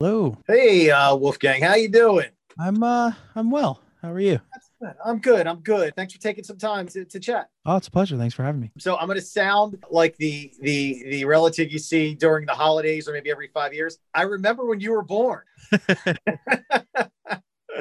Hello. 0.00 0.38
Hey, 0.46 0.92
uh, 0.92 1.16
Wolfgang, 1.16 1.60
how 1.60 1.74
you 1.74 1.88
doing? 1.88 2.28
I'm 2.56 2.84
uh 2.84 3.10
I'm 3.34 3.50
well. 3.50 3.80
How 4.00 4.12
are 4.12 4.20
you? 4.20 4.40
I'm 5.04 5.18
good. 5.18 5.48
I'm 5.48 5.58
good. 5.58 5.96
Thanks 5.96 6.12
for 6.12 6.20
taking 6.20 6.44
some 6.44 6.56
time 6.56 6.86
to, 6.86 7.04
to 7.04 7.18
chat. 7.18 7.50
Oh, 7.66 7.74
it's 7.74 7.88
a 7.88 7.90
pleasure. 7.90 8.16
Thanks 8.16 8.32
for 8.32 8.44
having 8.44 8.60
me. 8.60 8.70
So 8.78 8.96
I'm 8.96 9.06
going 9.06 9.18
to 9.18 9.24
sound 9.24 9.84
like 9.90 10.16
the 10.18 10.52
the 10.60 11.02
the 11.10 11.24
relative 11.24 11.72
you 11.72 11.80
see 11.80 12.14
during 12.14 12.46
the 12.46 12.52
holidays 12.52 13.08
or 13.08 13.12
maybe 13.12 13.28
every 13.28 13.48
five 13.48 13.74
years. 13.74 13.98
I 14.14 14.22
remember 14.22 14.66
when 14.66 14.78
you 14.78 14.92
were 14.92 15.02
born. 15.02 15.42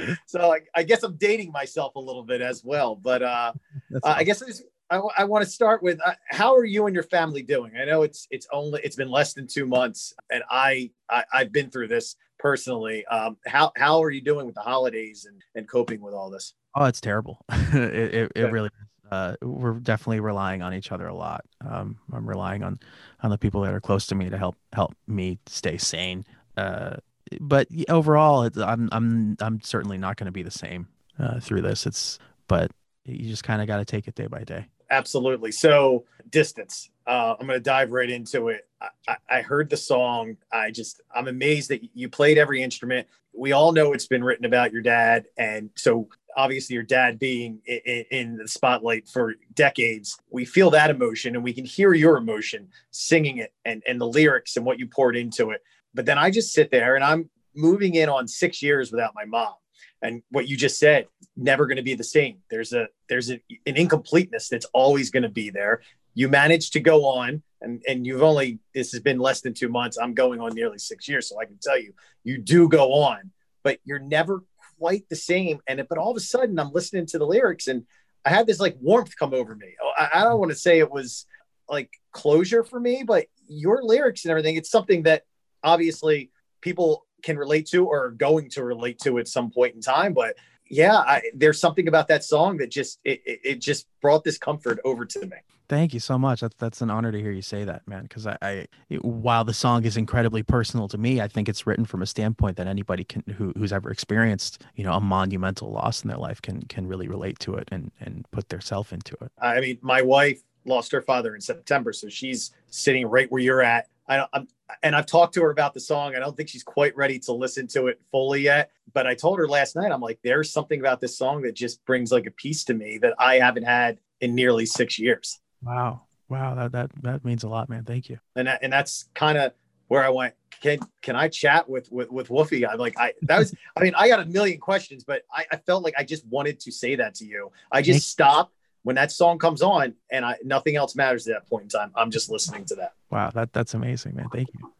so 0.25 0.54
I, 0.54 0.61
I, 0.75 0.84
guess 0.84 1.04
I'm 1.04 1.18
dating 1.18 1.52
myself 1.52 1.95
a 1.95 1.99
little 1.99 2.23
bit 2.23 2.41
as 2.41 2.63
well. 2.63 2.95
But 2.95 3.21
uh, 3.21 3.54
uh, 3.93 3.99
I 4.04 4.23
guess 4.23 4.41
I, 4.41 4.47
I 4.89 5.25
want 5.25 5.43
to 5.43 5.49
start 5.49 5.83
with 5.83 5.99
uh, 6.05 6.13
how 6.29 6.55
are 6.55 6.63
you 6.63 6.85
and 6.85 6.93
your 6.93 7.03
family 7.03 7.43
doing? 7.43 7.73
I 7.79 7.85
know 7.85 8.03
it's 8.03 8.27
it's 8.31 8.47
only 8.53 8.81
it's 8.83 8.95
been 8.95 9.09
less 9.09 9.33
than 9.33 9.47
two 9.47 9.65
months, 9.65 10.13
and 10.31 10.43
I, 10.49 10.91
I 11.09 11.23
have 11.33 11.52
been 11.52 11.70
through 11.70 11.89
this 11.89 12.15
personally. 12.39 13.05
Um, 13.07 13.38
how 13.45 13.71
how 13.75 14.02
are 14.03 14.09
you 14.09 14.21
doing 14.21 14.45
with 14.45 14.55
the 14.55 14.62
holidays 14.62 15.26
and 15.29 15.41
and 15.55 15.67
coping 15.67 15.99
with 15.99 16.13
all 16.13 16.29
this? 16.29 16.53
Oh, 16.76 16.85
it's 16.85 17.02
terrible. 17.02 17.39
it 17.52 18.13
it, 18.13 18.31
it 18.35 18.43
really 18.43 18.70
uh, 19.12 19.35
we're 19.41 19.73
definitely 19.73 20.20
relying 20.20 20.62
on 20.62 20.73
each 20.73 20.91
other 20.91 21.07
a 21.07 21.13
lot. 21.13 21.43
Um, 21.67 21.98
I'm 22.13 22.27
relying 22.27 22.63
on 22.63 22.79
on 23.23 23.29
the 23.29 23.38
people 23.38 23.62
that 23.62 23.73
are 23.73 23.81
close 23.81 24.07
to 24.07 24.15
me 24.15 24.29
to 24.29 24.38
help 24.38 24.55
help 24.73 24.95
me 25.07 25.40
stay 25.48 25.77
sane. 25.77 26.26
Uh, 26.55 26.98
but 27.41 27.67
overall, 27.90 28.49
I'm 28.57 28.90
I'm 28.91 29.38
I'm 29.41 29.62
certainly 29.62 29.98
not 29.98 30.15
going 30.15 30.26
to 30.27 30.31
be 30.31 30.43
the 30.43 30.51
same 30.51 30.88
uh, 31.20 31.40
through 31.40 31.62
this. 31.62 31.85
It's 31.85 32.20
but 32.48 32.71
you 33.05 33.29
just 33.29 33.43
kind 33.43 33.62
of 33.62 33.67
got 33.67 33.77
to 33.77 33.85
take 33.85 34.07
it 34.07 34.15
day 34.15 34.27
by 34.27 34.43
day. 34.43 34.67
Absolutely. 34.90 35.52
So 35.52 36.05
distance. 36.30 36.90
Uh, 37.05 37.36
I'm 37.40 37.48
going 37.48 37.58
to 37.58 37.64
dive 37.64 37.91
right 37.91 38.09
into 38.09 38.50
it. 38.50 38.68
I, 39.08 39.16
I, 39.30 39.41
heard 39.41 39.70
the 39.70 39.77
song. 39.77 40.36
I 40.52 40.72
just, 40.72 41.02
I'm 41.16 41.27
amazed 41.27 41.70
that 41.70 41.82
you 41.96 42.10
played 42.10 42.38
every 42.38 42.62
instrument. 42.62 43.08
We 43.34 43.54
all 43.54 43.72
know 43.72 43.94
it's 43.94 44.08
been 44.08 44.23
written 44.23 44.46
about 44.46 44.73
your 44.73 44.82
dad. 44.82 45.26
And 45.38 45.70
so 45.76 46.10
obviously 46.35 46.74
your 46.74 46.84
dad 46.84 47.18
being 47.18 47.60
in, 47.66 48.05
in, 48.12 48.38
the 48.38 48.48
spotlight 48.48 49.07
for 49.07 49.35
decades, 49.54 50.20
we 50.29 50.44
feel 50.44 50.70
that 50.71 50.90
emotion 50.90 51.35
and 51.35 51.44
we 51.44 51.54
can 51.54 51.66
hear 51.66 51.94
your 51.94 52.18
emotion 52.18 52.68
singing 52.91 53.38
it 53.38 53.54
and, 53.63 53.82
and 53.88 54.01
the 54.01 54.07
lyrics 54.07 54.57
and 54.57 54.66
what 54.66 54.77
you 54.77 54.85
poured 54.85 55.16
into 55.16 55.51
it. 55.51 55.62
But 55.94 56.05
then 56.05 56.18
I 56.18 56.29
just 56.29 56.54
sit 56.54 56.72
there 56.72 56.96
and 56.96 57.04
I'm 57.04 57.29
moving 57.55 57.96
in 57.96 58.10
on 58.10 58.27
six 58.27 58.62
years 58.62 58.91
without 58.91 59.13
my 59.16 59.26
mom 59.26 59.54
and 60.01 60.21
what 60.31 60.47
you 60.47 60.57
just 60.57 60.79
said 60.79 61.07
never 61.35 61.65
going 61.65 61.77
to 61.77 61.83
be 61.83 61.95
the 61.95 62.03
same. 62.03 62.39
There's 62.49 62.73
a 62.73 62.87
there's 63.09 63.31
a, 63.31 63.41
an 63.65 63.77
incompleteness 63.77 64.50
that's 64.50 64.66
always 64.73 65.09
going 65.09 65.23
to 65.23 65.29
be 65.29 65.50
there. 65.50 65.81
You 66.13 66.29
managed 66.29 66.73
to 66.73 66.79
go 66.79 67.06
on 67.06 67.44
and 67.61 67.81
and 67.88 68.05
you've 68.05 68.23
only 68.23 68.59
this 68.73 68.91
has 68.91 69.01
been 69.01 69.19
less 69.19 69.41
than 69.41 69.53
two 69.53 69.69
months. 69.69 69.97
I'm 69.97 70.13
going 70.13 70.39
on 70.39 70.53
nearly 70.53 70.78
six 70.78 71.07
years 71.07 71.29
so 71.29 71.39
i 71.39 71.45
can 71.45 71.57
tell 71.61 71.79
you 71.79 71.94
you 72.23 72.38
do 72.38 72.67
go 72.69 72.94
on 72.94 73.31
but 73.63 73.79
you're 73.83 74.00
never 74.00 74.44
quite 74.79 75.09
the 75.09 75.16
same. 75.16 75.59
And 75.67 75.79
it, 75.79 75.88
but 75.89 75.97
all 75.97 76.11
of 76.11 76.17
a 76.17 76.22
sudden 76.22 76.59
i'm 76.59 76.72
listening 76.72 77.05
to 77.07 77.17
the 77.17 77.25
lyrics 77.25 77.67
and 77.67 77.85
i 78.25 78.29
had 78.29 78.47
this 78.47 78.59
like 78.59 78.78
warmth 78.79 79.17
come 79.17 79.33
over 79.33 79.55
me. 79.55 79.75
Oh, 79.83 79.91
i, 79.97 80.22
I 80.22 80.23
don't 80.23 80.39
want 80.39 80.51
to 80.51 80.57
say 80.57 80.79
it 80.79 80.91
was 80.91 81.25
like 81.69 81.91
closure 82.11 82.63
for 82.63 82.79
me 82.79 83.03
but 83.03 83.25
your 83.47 83.83
lyrics 83.83 84.23
and 84.23 84.31
everything 84.31 84.55
it's 84.55 84.72
something 84.72 85.03
that 85.03 85.23
obviously 85.63 86.31
people 86.61 87.05
can 87.28 87.38
relate 87.38 87.67
to 87.67 87.85
or 87.85 88.11
going 88.11 88.50
to 88.50 88.63
relate 88.63 88.97
to 89.00 89.19
at 89.19 89.28
some 89.28 89.51
point 89.51 89.75
in 89.75 89.81
time 89.81 90.13
but 90.13 90.35
yeah 90.69 90.95
I, 90.97 91.22
there's 91.35 91.59
something 91.59 91.88
about 91.88 92.07
that 92.07 92.23
song 92.23 92.57
that 92.57 92.72
just 92.72 93.00
it, 93.03 93.22
it, 93.25 93.39
it 93.44 93.61
just 93.61 93.88
brought 94.01 94.23
this 94.23 94.38
comfort 94.38 94.79
over 94.83 95.06
to 95.06 95.25
me 95.25 95.38
Thank 95.69 95.94
you 95.94 96.00
so 96.00 96.17
much. 96.17 96.39
That's 96.39 96.55
that's 96.55 96.81
an 96.81 96.89
honor 96.89 97.11
to 97.11 97.19
hear 97.19 97.31
you 97.31 97.41
say 97.41 97.66
that, 97.66 97.85
man. 97.88 98.03
Because 98.03 98.25
I, 98.25 98.38
I, 98.41 98.67
while 99.01 99.44
the 99.44 99.53
song 99.53 99.83
is 99.83 99.97
incredibly 99.97 100.41
personal 100.41 100.88
to 100.88 100.97
me, 100.97 101.19
I 101.19 101.28
think 101.28 101.50
it's 101.50 101.67
written 101.67 101.83
from 101.83 102.01
a 102.01 102.05
standpoint 102.05 102.55
that 102.55 102.67
anybody 102.67 103.03
can 103.03 103.23
who, 103.38 103.51
who's 103.57 103.73
ever 103.73 103.91
experienced, 103.91 104.63
you 104.75 104.85
know, 104.85 104.94
a 104.94 105.01
monumental 105.01 105.69
loss 105.69 106.03
in 106.03 106.07
their 106.07 106.17
life 106.17 106.41
can 106.41 106.61
can 106.63 106.88
really 106.88 107.09
relate 107.09 107.38
to 107.39 107.55
it 107.55 107.67
and 107.72 107.91
and 108.00 108.25
put 108.31 108.47
their 108.47 108.61
self 108.61 108.94
into 108.94 109.17
it. 109.22 109.31
I 109.41 109.59
mean, 109.59 109.78
my 109.81 110.01
wife 110.01 110.41
lost 110.63 110.91
her 110.93 111.01
father 111.01 111.35
in 111.35 111.41
September, 111.41 111.91
so 111.91 112.07
she's 112.07 112.51
sitting 112.69 113.05
right 113.05 113.29
where 113.29 113.41
you're 113.41 113.61
at. 113.61 113.87
I, 114.07 114.25
I'm, 114.31 114.47
and 114.83 114.95
I've 114.95 115.05
talked 115.05 115.33
to 115.35 115.41
her 115.44 115.50
about 115.50 115.73
the 115.73 115.79
song. 115.79 116.16
I 116.16 116.19
don't 116.19 116.35
think 116.35 116.50
she's 116.50 116.63
quite 116.63 116.95
ready 116.95 117.19
to 117.19 117.31
listen 117.31 117.67
to 117.67 117.88
it 117.88 118.01
fully 118.11 118.41
yet. 118.41 118.72
But 118.94 119.07
I 119.07 119.16
told 119.16 119.39
her 119.39 119.47
last 119.47 119.75
night, 119.75 119.91
I'm 119.91 120.01
like, 120.01 120.19
there's 120.23 120.51
something 120.51 120.79
about 120.79 121.01
this 121.01 121.17
song 121.17 121.41
that 121.44 121.53
just 121.53 121.83
brings 121.85 122.11
like 122.11 122.25
a 122.25 122.31
piece 122.31 122.63
to 122.66 122.73
me 122.73 122.97
that 123.00 123.13
I 123.19 123.35
haven't 123.35 123.63
had 123.63 124.00
in 124.22 124.35
nearly 124.35 124.66
six 124.66 125.00
years. 125.00 125.39
Wow. 125.63 126.01
Wow. 126.29 126.55
That, 126.55 126.72
that, 126.73 126.91
that 127.03 127.25
means 127.25 127.44
a 127.44 127.50
lot, 127.50 127.69
man. 127.69 127.83
Thank 127.83 128.09
you. 128.09 128.19
And 128.35 128.47
that, 128.47 128.59
and 128.61 128.73
that's 128.73 129.09
kind 129.13 129.38
of 129.38 129.53
where 129.88 130.03
I 130.03 130.09
went, 130.09 130.33
can, 130.61 130.79
can 131.01 131.16
I 131.16 131.29
chat 131.29 131.69
with, 131.69 131.89
with, 131.91 132.11
with 132.11 132.29
Wolfie? 132.29 132.67
I'm 132.67 132.78
like, 132.78 132.99
I, 132.99 133.13
that 133.22 133.38
was, 133.39 133.55
I 133.78 133.84
mean, 133.84 133.94
I 133.95 134.09
got 134.09 134.19
a 134.19 134.25
million 134.25 134.59
questions, 134.59 135.03
but 135.03 135.22
I, 135.31 135.45
I 135.51 135.57
felt 135.57 135.84
like 135.84 135.94
I 135.97 136.03
just 136.03 136.25
wanted 136.28 136.59
to 136.61 136.72
say 136.72 136.95
that 136.95 137.16
to 137.16 137.25
you. 137.25 137.51
I 137.72 137.81
just 137.81 138.09
stopped 138.09 138.53
when 138.87 138.95
that 138.95 139.11
song 139.11 139.37
comes 139.37 139.61
on 139.61 139.93
and 140.09 140.23
I, 140.23 140.37
nothing 140.45 140.77
else 140.77 140.95
matters 140.95 141.27
at 141.27 141.33
that 141.33 141.49
point 141.49 141.63
in 141.63 141.69
time. 141.69 141.91
I'm 141.93 142.09
just 142.09 142.29
listening 142.29 142.63
to 142.67 142.75
that. 142.75 142.93
Wow. 143.11 143.31
That, 143.31 143.51
that's 143.51 143.73
amazing, 143.73 144.15
man. 144.15 144.29
Thank 144.31 144.47
you. 144.53 144.71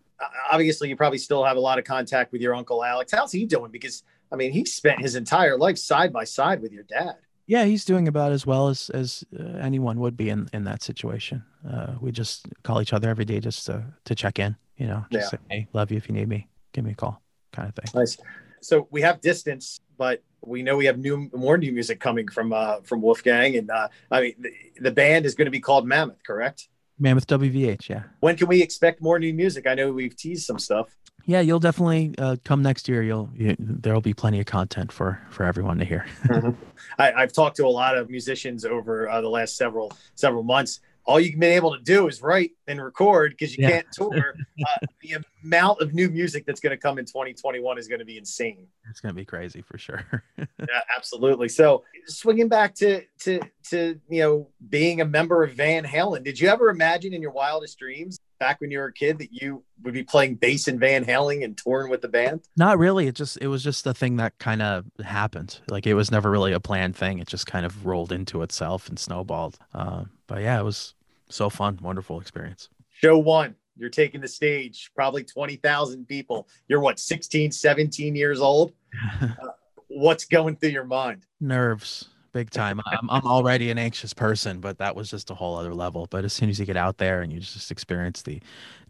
Obviously 0.50 0.88
you 0.88 0.96
probably 0.96 1.18
still 1.18 1.44
have 1.44 1.58
a 1.58 1.60
lot 1.60 1.78
of 1.78 1.84
contact 1.84 2.32
with 2.32 2.40
your 2.40 2.56
uncle 2.56 2.86
Alex. 2.86 3.12
How's 3.12 3.34
he 3.34 3.46
doing? 3.46 3.70
Because 3.70 4.04
I 4.32 4.38
mean, 4.38 4.54
he 4.54 4.64
spent 4.64 5.02
his 5.02 5.16
entire 5.16 5.58
life 5.58 5.78
side 5.78 6.14
by 6.14 6.24
side 6.24 6.62
with 6.62 6.72
your 6.72 6.84
dad. 6.84 7.16
Yeah, 7.48 7.66
he's 7.66 7.84
doing 7.84 8.08
about 8.08 8.32
as 8.32 8.46
well 8.46 8.70
as 8.70 8.90
as 8.92 9.26
uh, 9.38 9.44
anyone 9.60 10.00
would 10.00 10.16
be 10.16 10.30
in 10.30 10.48
in 10.54 10.64
that 10.64 10.84
situation. 10.84 11.44
Uh, 11.70 11.96
we 12.00 12.14
just 12.14 12.46
call 12.64 12.82
each 12.82 12.94
other 12.94 13.10
every 13.10 13.26
day 13.26 13.42
just 13.42 13.66
to 13.66 13.84
to 14.06 14.16
check 14.16 14.40
in. 14.40 14.56
You 14.78 14.88
know, 14.88 15.06
just 15.12 15.34
yeah. 15.34 15.40
say, 15.40 15.44
"Hey, 15.50 15.68
love 15.74 15.92
you. 15.92 15.98
If 15.98 16.08
you 16.08 16.16
need 16.16 16.30
me, 16.30 16.48
give 16.74 16.86
me 16.86 16.92
a 16.92 16.96
call," 16.96 17.22
kind 17.52 17.68
of 17.70 17.76
thing. 17.76 17.92
Nice. 17.94 18.18
So 18.62 18.88
we 18.90 19.02
have 19.02 19.22
distance, 19.22 19.80
but 19.98 20.24
we 20.42 20.64
know 20.64 20.78
we 20.78 20.86
have 20.86 20.98
new 20.98 21.30
more 21.34 21.58
new 21.58 21.72
music 21.72 22.00
coming 22.00 22.28
from 22.28 22.54
uh 22.54 22.82
from 22.82 23.02
Wolfgang, 23.02 23.56
and 23.56 23.70
uh, 23.70 23.88
I 24.12 24.22
mean 24.22 24.34
the, 24.40 24.52
the 24.80 24.92
band 24.92 25.26
is 25.26 25.36
going 25.36 25.46
to 25.46 25.52
be 25.52 25.60
called 25.60 25.88
Mammoth, 25.88 26.24
correct? 26.24 26.68
Mammoth 27.00 27.28
WVH, 27.28 27.90
yeah. 27.90 28.04
When 28.22 28.36
can 28.36 28.48
we 28.48 28.62
expect 28.62 29.02
more 29.02 29.20
new 29.20 29.34
music? 29.34 29.68
I 29.68 29.76
know 29.76 29.92
we've 29.92 30.16
teased 30.16 30.46
some 30.46 30.58
stuff 30.58 30.98
yeah, 31.28 31.42
you'll 31.42 31.60
definitely 31.60 32.16
uh, 32.18 32.38
come 32.46 32.64
next 32.64 32.88
year. 32.88 33.04
You'll 33.04 33.30
you, 33.36 33.54
there'll 33.60 34.00
be 34.00 34.14
plenty 34.14 34.40
of 34.40 34.46
content 34.46 34.94
for 34.94 35.22
for 35.30 35.44
everyone 35.44 35.78
to 35.80 35.86
hear. 35.86 36.06
mm-hmm. 36.24 36.52
I, 36.98 37.12
have 37.20 37.34
talked 37.34 37.58
to 37.58 37.66
a 37.66 37.68
lot 37.68 37.98
of 37.98 38.10
musicians 38.10 38.64
over 38.64 39.10
uh, 39.10 39.20
the 39.20 39.28
last 39.28 39.58
several 39.58 39.92
several 40.16 40.44
months, 40.44 40.80
all 41.08 41.20
you've 41.20 41.40
been 41.40 41.54
able 41.54 41.76
to 41.76 41.82
do 41.82 42.08
is 42.08 42.22
write 42.22 42.52
and 42.68 42.84
record 42.84 43.32
because 43.32 43.58
you 43.58 43.64
yeah. 43.64 43.72
can't 43.72 43.88
tour. 43.92 44.36
Uh, 44.60 44.88
the 45.02 45.16
amount 45.44 45.80
of 45.82 45.94
new 45.94 46.10
music 46.10 46.44
that's 46.46 46.60
going 46.60 46.72
to 46.72 46.78
come 46.78 46.98
in 46.98 47.06
2021 47.06 47.78
is 47.78 47.88
going 47.88 48.00
to 48.00 48.06
be 48.06 48.18
insane. 48.18 48.66
It's 48.90 49.00
going 49.00 49.14
to 49.14 49.16
be 49.16 49.24
crazy 49.24 49.62
for 49.62 49.78
sure. 49.78 50.04
yeah, 50.38 50.46
absolutely. 50.96 51.48
So 51.48 51.84
swinging 52.08 52.48
back 52.48 52.74
to 52.76 53.04
to 53.20 53.40
to 53.70 54.00
you 54.10 54.20
know 54.20 54.50
being 54.70 55.02
a 55.02 55.06
member 55.06 55.44
of 55.44 55.54
Van 55.54 55.86
Halen, 55.86 56.24
did 56.24 56.40
you 56.40 56.50
ever 56.50 56.70
imagine 56.70 57.14
in 57.14 57.22
your 57.22 57.32
wildest 57.32 57.78
dreams 57.78 58.18
back 58.40 58.60
when 58.60 58.72
you 58.72 58.80
were 58.80 58.88
a 58.88 58.94
kid 58.94 59.20
that 59.20 59.32
you 59.32 59.64
would 59.84 59.94
be 59.94 60.04
playing 60.04 60.36
bass 60.36 60.68
in 60.68 60.80
Van 60.80 61.06
Halen 61.06 61.44
and 61.44 61.56
touring 61.56 61.92
with 61.92 62.02
the 62.02 62.08
band? 62.08 62.42
Not 62.56 62.80
really. 62.80 63.06
It 63.06 63.16
just 63.16 63.38
it 63.40 63.48
was 63.48 63.64
just 63.64 63.86
a 63.86 63.94
thing 63.94 64.18
that 64.18 64.40
kind 64.40 64.64
of 64.64 64.86
happened. 65.06 65.60
Like 65.70 65.86
it 65.86 65.94
was 65.94 66.10
never 66.10 66.32
really 66.32 66.54
a 66.54 66.60
planned 66.60 66.96
thing. 66.96 67.20
It 67.20 67.28
just 67.28 67.46
kind 67.46 67.66
of 67.66 67.86
rolled 67.86 68.12
into 68.12 68.42
itself 68.42 68.90
and 68.90 68.98
snowballed. 68.98 69.60
Uh, 69.74 70.06
but 70.26 70.42
yeah, 70.42 70.60
it 70.60 70.64
was 70.64 70.96
so 71.30 71.50
fun, 71.50 71.80
wonderful 71.82 72.20
experience. 72.20 72.70
Show 72.90 73.18
one, 73.18 73.56
you're 73.78 73.90
taking 73.90 74.22
the 74.22 74.28
stage, 74.28 74.92
probably 74.96 75.24
20,000 75.24 76.08
people. 76.08 76.48
You're 76.68 76.80
what, 76.80 77.00
16, 77.00 77.52
17 77.52 78.16
years 78.16 78.42
old? 78.42 78.74
uh, 79.22 79.28
what's 79.88 80.26
going 80.26 80.56
through 80.56 80.70
your 80.70 80.86
mind? 80.86 81.26
Nerves, 81.40 82.10
big 82.34 82.50
time. 82.50 82.82
I'm, 82.88 83.10
I'm 83.10 83.26
already 83.26 83.70
an 83.70 83.78
anxious 83.78 84.14
person, 84.14 84.60
but 84.60 84.78
that 84.80 84.96
was 84.96 85.10
just 85.10 85.30
a 85.30 85.36
whole 85.36 85.56
other 85.58 85.74
level. 85.74 86.08
But 86.10 86.26
as 86.26 86.34
soon 86.34 86.50
as 86.50 86.60
you 86.60 86.66
get 86.66 86.78
out 86.78 86.98
there 86.98 87.22
and 87.22 87.32
you 87.32 87.40
just 87.40 87.72
experience 87.72 88.24
the, 88.24 88.42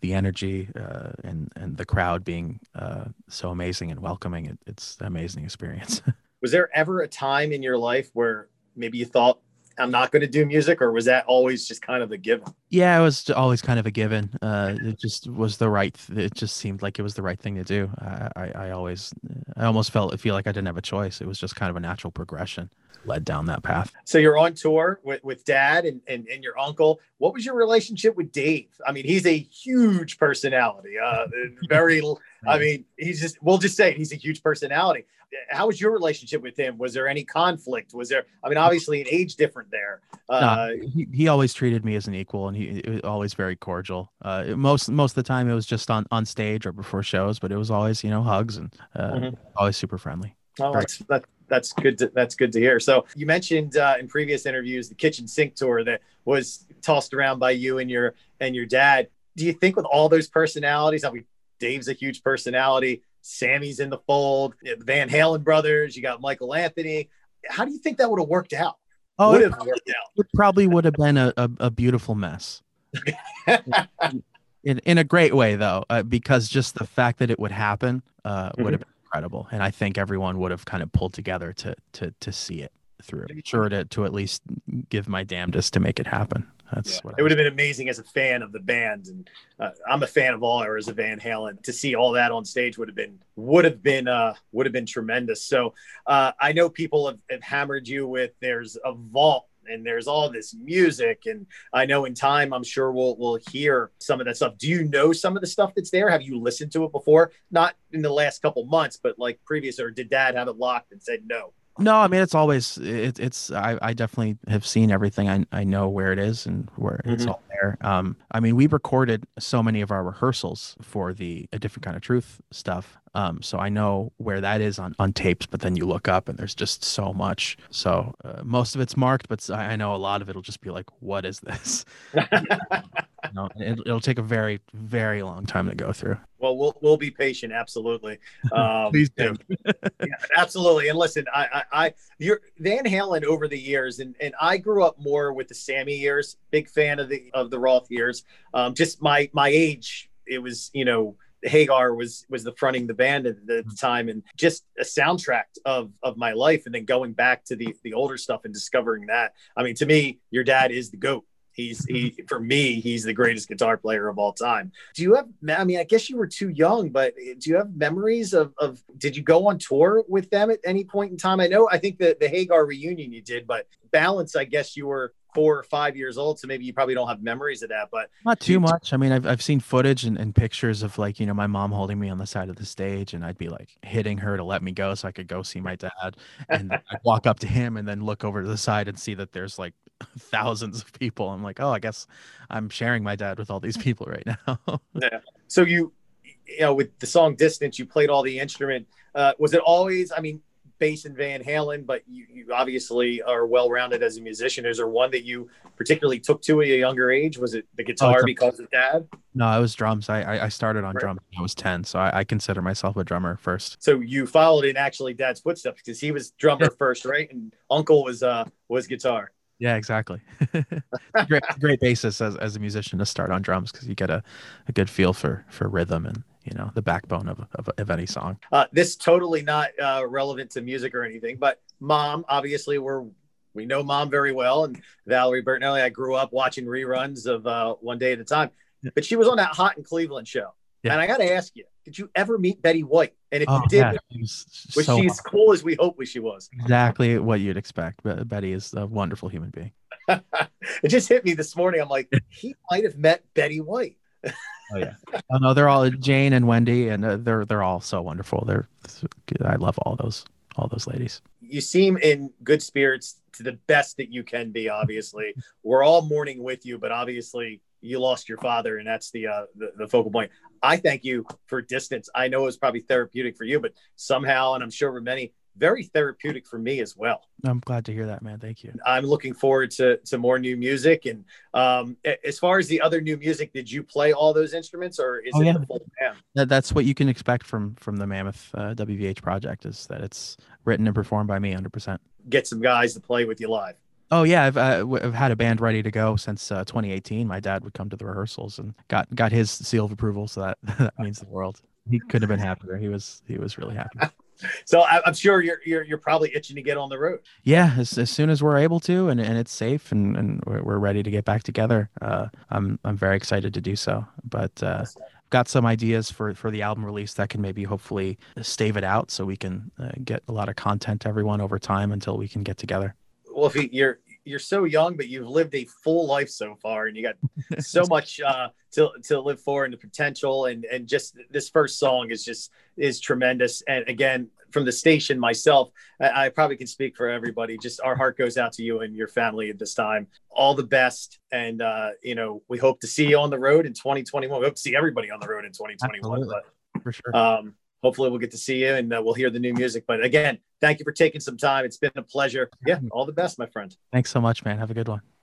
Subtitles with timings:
[0.02, 4.98] the energy uh, and, and the crowd being uh, so amazing and welcoming, it, it's
[5.00, 6.02] an amazing experience.
[6.42, 9.40] was there ever a time in your life where maybe you thought
[9.78, 12.54] I'm not going to do music, or was that always just kind of a given?
[12.70, 14.30] Yeah, it was always kind of a given.
[14.42, 15.96] Uh, it just was the right.
[16.16, 17.90] It just seemed like it was the right thing to do.
[18.00, 19.14] I, I, I always,
[19.56, 21.22] I almost felt feel like I didn't have a choice.
[21.22, 22.70] It was just kind of a natural progression
[23.06, 23.94] led down that path.
[24.04, 27.00] So you're on tour with, with dad and, and, and your uncle.
[27.20, 28.68] What was your relationship with Dave?
[28.86, 31.28] I mean, he's a huge personality, uh,
[31.70, 32.02] very
[32.46, 35.06] I mean, he's just, we'll just say it, he's a huge personality.
[35.50, 36.78] How was your relationship with him?
[36.78, 37.94] Was there any conflict?
[37.94, 40.02] Was there, I mean, obviously an age different there.
[40.30, 43.56] Uh, no, he, he always treated me as an equal and he, was always very
[43.56, 44.12] cordial.
[44.22, 47.40] Uh, most, most of the time it was just on, on stage or before shows,
[47.40, 49.36] but it was always, you know, hugs and uh, mm-hmm.
[49.56, 50.36] always super friendly.
[50.60, 51.98] Oh, that's, that, that's good.
[52.00, 52.80] To, that's good to hear.
[52.80, 57.40] So you mentioned uh, in previous interviews the kitchen sink tour that was tossed around
[57.40, 59.08] by you and your and your dad.
[59.38, 61.26] Do you think with all those personalities, I mean,
[61.60, 63.04] Dave's a huge personality.
[63.22, 64.56] Sammy's in the fold.
[64.80, 65.96] Van Halen brothers.
[65.96, 67.10] You got Michael Anthony.
[67.50, 68.78] How do you think that would have worked out?
[69.20, 69.74] Oh, would it, probably,
[70.16, 72.62] it probably would have been a, a, a beautiful mess.
[74.64, 78.04] in, in a great way, though, uh, because just the fact that it would happen
[78.24, 78.64] uh, mm-hmm.
[78.64, 81.76] would have been incredible, and I think everyone would have kind of pulled together to
[81.94, 82.72] to to see it
[83.02, 83.28] through.
[83.44, 84.42] Sure to to at least
[84.90, 86.48] give my damnedest to make it happen.
[86.74, 87.00] That's yeah.
[87.04, 89.30] what it would have been amazing as a fan of the band, and
[89.60, 91.62] uh, I'm a fan of all eras of Van Halen.
[91.64, 94.74] To see all that on stage would have been would have been uh, would have
[94.74, 95.44] been tremendous.
[95.44, 95.74] So
[96.06, 100.30] uh, I know people have, have hammered you with there's a vault and there's all
[100.30, 104.36] this music and i know in time i'm sure we'll we'll hear some of that
[104.36, 106.92] stuff do you know some of the stuff that's there have you listened to it
[106.92, 110.58] before not in the last couple months but like previous or did dad have it
[110.58, 114.66] locked and said no no, I mean it's always it, it's I, I definitely have
[114.66, 115.30] seen everything.
[115.30, 117.14] I, I know where it is and where mm-hmm.
[117.14, 117.78] it's all there.
[117.82, 121.96] Um, I mean we recorded so many of our rehearsals for the a different kind
[121.96, 122.98] of truth stuff.
[123.18, 125.48] Um, so I know where that is on on tapes.
[125.48, 127.58] But then you look up and there's just so much.
[127.72, 130.70] So uh, most of it's marked, but I know a lot of it'll just be
[130.70, 131.84] like, what is this?
[132.14, 132.22] you
[133.34, 136.18] know, it, will take a very very long time to go through.
[136.38, 137.54] Well, we'll we'll be patient.
[137.54, 138.20] Absolutely.
[138.52, 139.36] Um, Please do.
[139.66, 140.88] yeah, absolutely.
[140.88, 144.84] And listen, I, I, I, you're Van Halen over the years, and and I grew
[144.84, 146.38] up more with the Sammy years.
[146.52, 148.24] Big fan of the of the Roth years.
[148.54, 151.16] Um, just my my age, it was you know.
[151.44, 153.76] Hagar was was the fronting the band at the mm-hmm.
[153.76, 156.66] time, and just a soundtrack of of my life.
[156.66, 159.34] And then going back to the the older stuff and discovering that.
[159.56, 161.26] I mean, to me, your dad is the goat.
[161.52, 162.26] He's he mm-hmm.
[162.28, 164.72] for me, he's the greatest guitar player of all time.
[164.94, 165.28] Do you have?
[165.50, 168.84] I mean, I guess you were too young, but do you have memories of of?
[168.98, 171.40] Did you go on tour with them at any point in time?
[171.40, 174.86] I know, I think the the Hagar reunion you did, but Balance, I guess you
[174.86, 177.90] were four or five years old, so maybe you probably don't have memories of that.
[177.92, 178.92] But not too much.
[178.92, 181.72] I mean, I've I've seen footage and, and pictures of like you know my mom
[181.72, 184.44] holding me on the side of the stage, and I'd be like hitting her to
[184.44, 186.18] let me go so I could go see my dad,
[186.50, 189.14] and I'd walk up to him and then look over to the side and see
[189.14, 189.76] that there's like
[190.18, 191.30] thousands of people.
[191.30, 192.08] I'm like, oh, I guess
[192.50, 194.58] I'm sharing my dad with all these people right now.
[195.00, 195.20] yeah.
[195.48, 195.94] So you,
[196.48, 198.88] you know, with the song "Distance," you played all the instrument.
[199.14, 200.12] Uh, was it always?
[200.12, 200.42] I mean,
[200.80, 204.66] bass and Van Halen, but you, you obviously are well rounded as a musician.
[204.66, 207.38] Is there one that you particularly took to at a younger age?
[207.38, 209.08] Was it the guitar oh, because of dad?
[209.34, 210.10] No, it was drums.
[210.10, 211.02] I I started on right.
[211.02, 213.82] drums when I was ten, so I, I, consider myself a drummer first.
[213.82, 217.32] So you followed in actually dad's footsteps because he was drummer first, right?
[217.32, 219.32] And uncle was uh was guitar.
[219.60, 220.22] Yeah, exactly.
[221.28, 224.22] great, great basis as, as a musician to start on drums because you get a,
[224.68, 228.06] a good feel for for rhythm and you know the backbone of of, of any
[228.06, 228.38] song.
[228.52, 233.06] Uh, this totally not uh, relevant to music or anything, but mom, obviously we're
[233.54, 235.82] we know mom very well, and Valerie Bertinelli.
[235.82, 238.52] I grew up watching reruns of uh, One Day at a Time,
[238.96, 240.54] but she was on that Hot in Cleveland show,
[240.84, 240.94] yeah.
[240.94, 243.14] and I got to ask you, did you ever meet Betty White?
[243.32, 245.98] And if oh, you did, yeah, was, was so she as cool as we hope
[246.06, 246.50] she was?
[246.54, 248.02] Exactly what you'd expect.
[248.04, 249.72] but Betty is a wonderful human being.
[250.84, 251.82] it just hit me this morning.
[251.82, 253.98] I'm like, he might have met Betty White.
[254.74, 254.94] oh yeah.
[255.32, 258.44] Oh no, they're all Jane and Wendie, and uh, they're they're all so wonderful.
[258.46, 258.68] They're
[259.44, 260.26] I love all those
[260.56, 261.22] all those ladies.
[261.42, 264.70] You seem in good spirits to the best that you can be.
[264.70, 269.28] Obviously, we're all mourning with you, but obviously you lost your father, and that's the,
[269.28, 270.32] uh, the the focal point.
[270.64, 272.10] I thank you for distance.
[272.16, 275.34] I know it was probably therapeutic for you, but somehow, and I'm sure for many,
[275.58, 277.22] very therapeutic for me as well.
[277.44, 278.40] I'm glad to hear that, man.
[278.40, 278.74] Thank you.
[278.86, 281.06] I'm looking forward to to more new music.
[281.06, 285.00] And um, as far as the other new music, did you play all those instruments,
[285.00, 285.54] or is oh, it yeah.
[285.54, 286.18] the full band?
[286.36, 290.02] That, that's what you can expect from from the Mammoth uh, WVH project is that
[290.02, 291.72] it's written and performed by me 100.
[291.72, 293.76] percent Get some guys to play with you live.
[294.10, 297.28] Oh yeah, I've uh, I've had a band ready to go since uh, 2018.
[297.28, 300.42] My dad would come to the rehearsals and got got his seal of approval, so
[300.42, 301.62] that that means the world.
[301.90, 302.78] He couldn't have been happier.
[302.78, 304.00] He was he was really happy.
[304.66, 307.20] So I'm sure you're, you're you're probably itching to get on the road.
[307.44, 310.78] Yeah, as, as soon as we're able to, and, and it's safe, and, and we're
[310.78, 311.90] ready to get back together.
[312.02, 314.06] Uh, I'm I'm very excited to do so.
[314.24, 318.18] But uh, I've got some ideas for for the album release that can maybe hopefully
[318.42, 321.60] stave it out, so we can uh, get a lot of content to everyone over
[321.60, 322.96] time until we can get together
[323.38, 326.98] well, if you're you're so young, but you've lived a full life so far, and
[326.98, 327.16] you got
[327.64, 330.46] so much uh, to to live for and the potential.
[330.46, 333.62] And and just this first song is just is tremendous.
[333.68, 337.58] And again, from the station myself, I, I, probably can speak for everybody.
[337.58, 340.08] Just our heart goes out to you and your family at this time.
[340.30, 343.66] All the best, and uh, you know we hope to see you on the road
[343.66, 344.40] in 2021.
[344.40, 346.20] We hope to see everybody on the road in 2021.
[346.22, 346.42] Absolutely.
[346.74, 347.16] But for sure.
[347.16, 349.86] Um, hopefully we'll get to see you and uh, we'll hear the new music.
[349.88, 351.66] But again, thank you for taking some time.
[351.66, 352.50] It's been a pleasure.
[352.66, 353.76] Yeah, all the best, my friend.
[353.92, 354.58] Thanks so much, man.
[354.58, 355.02] Have a good one.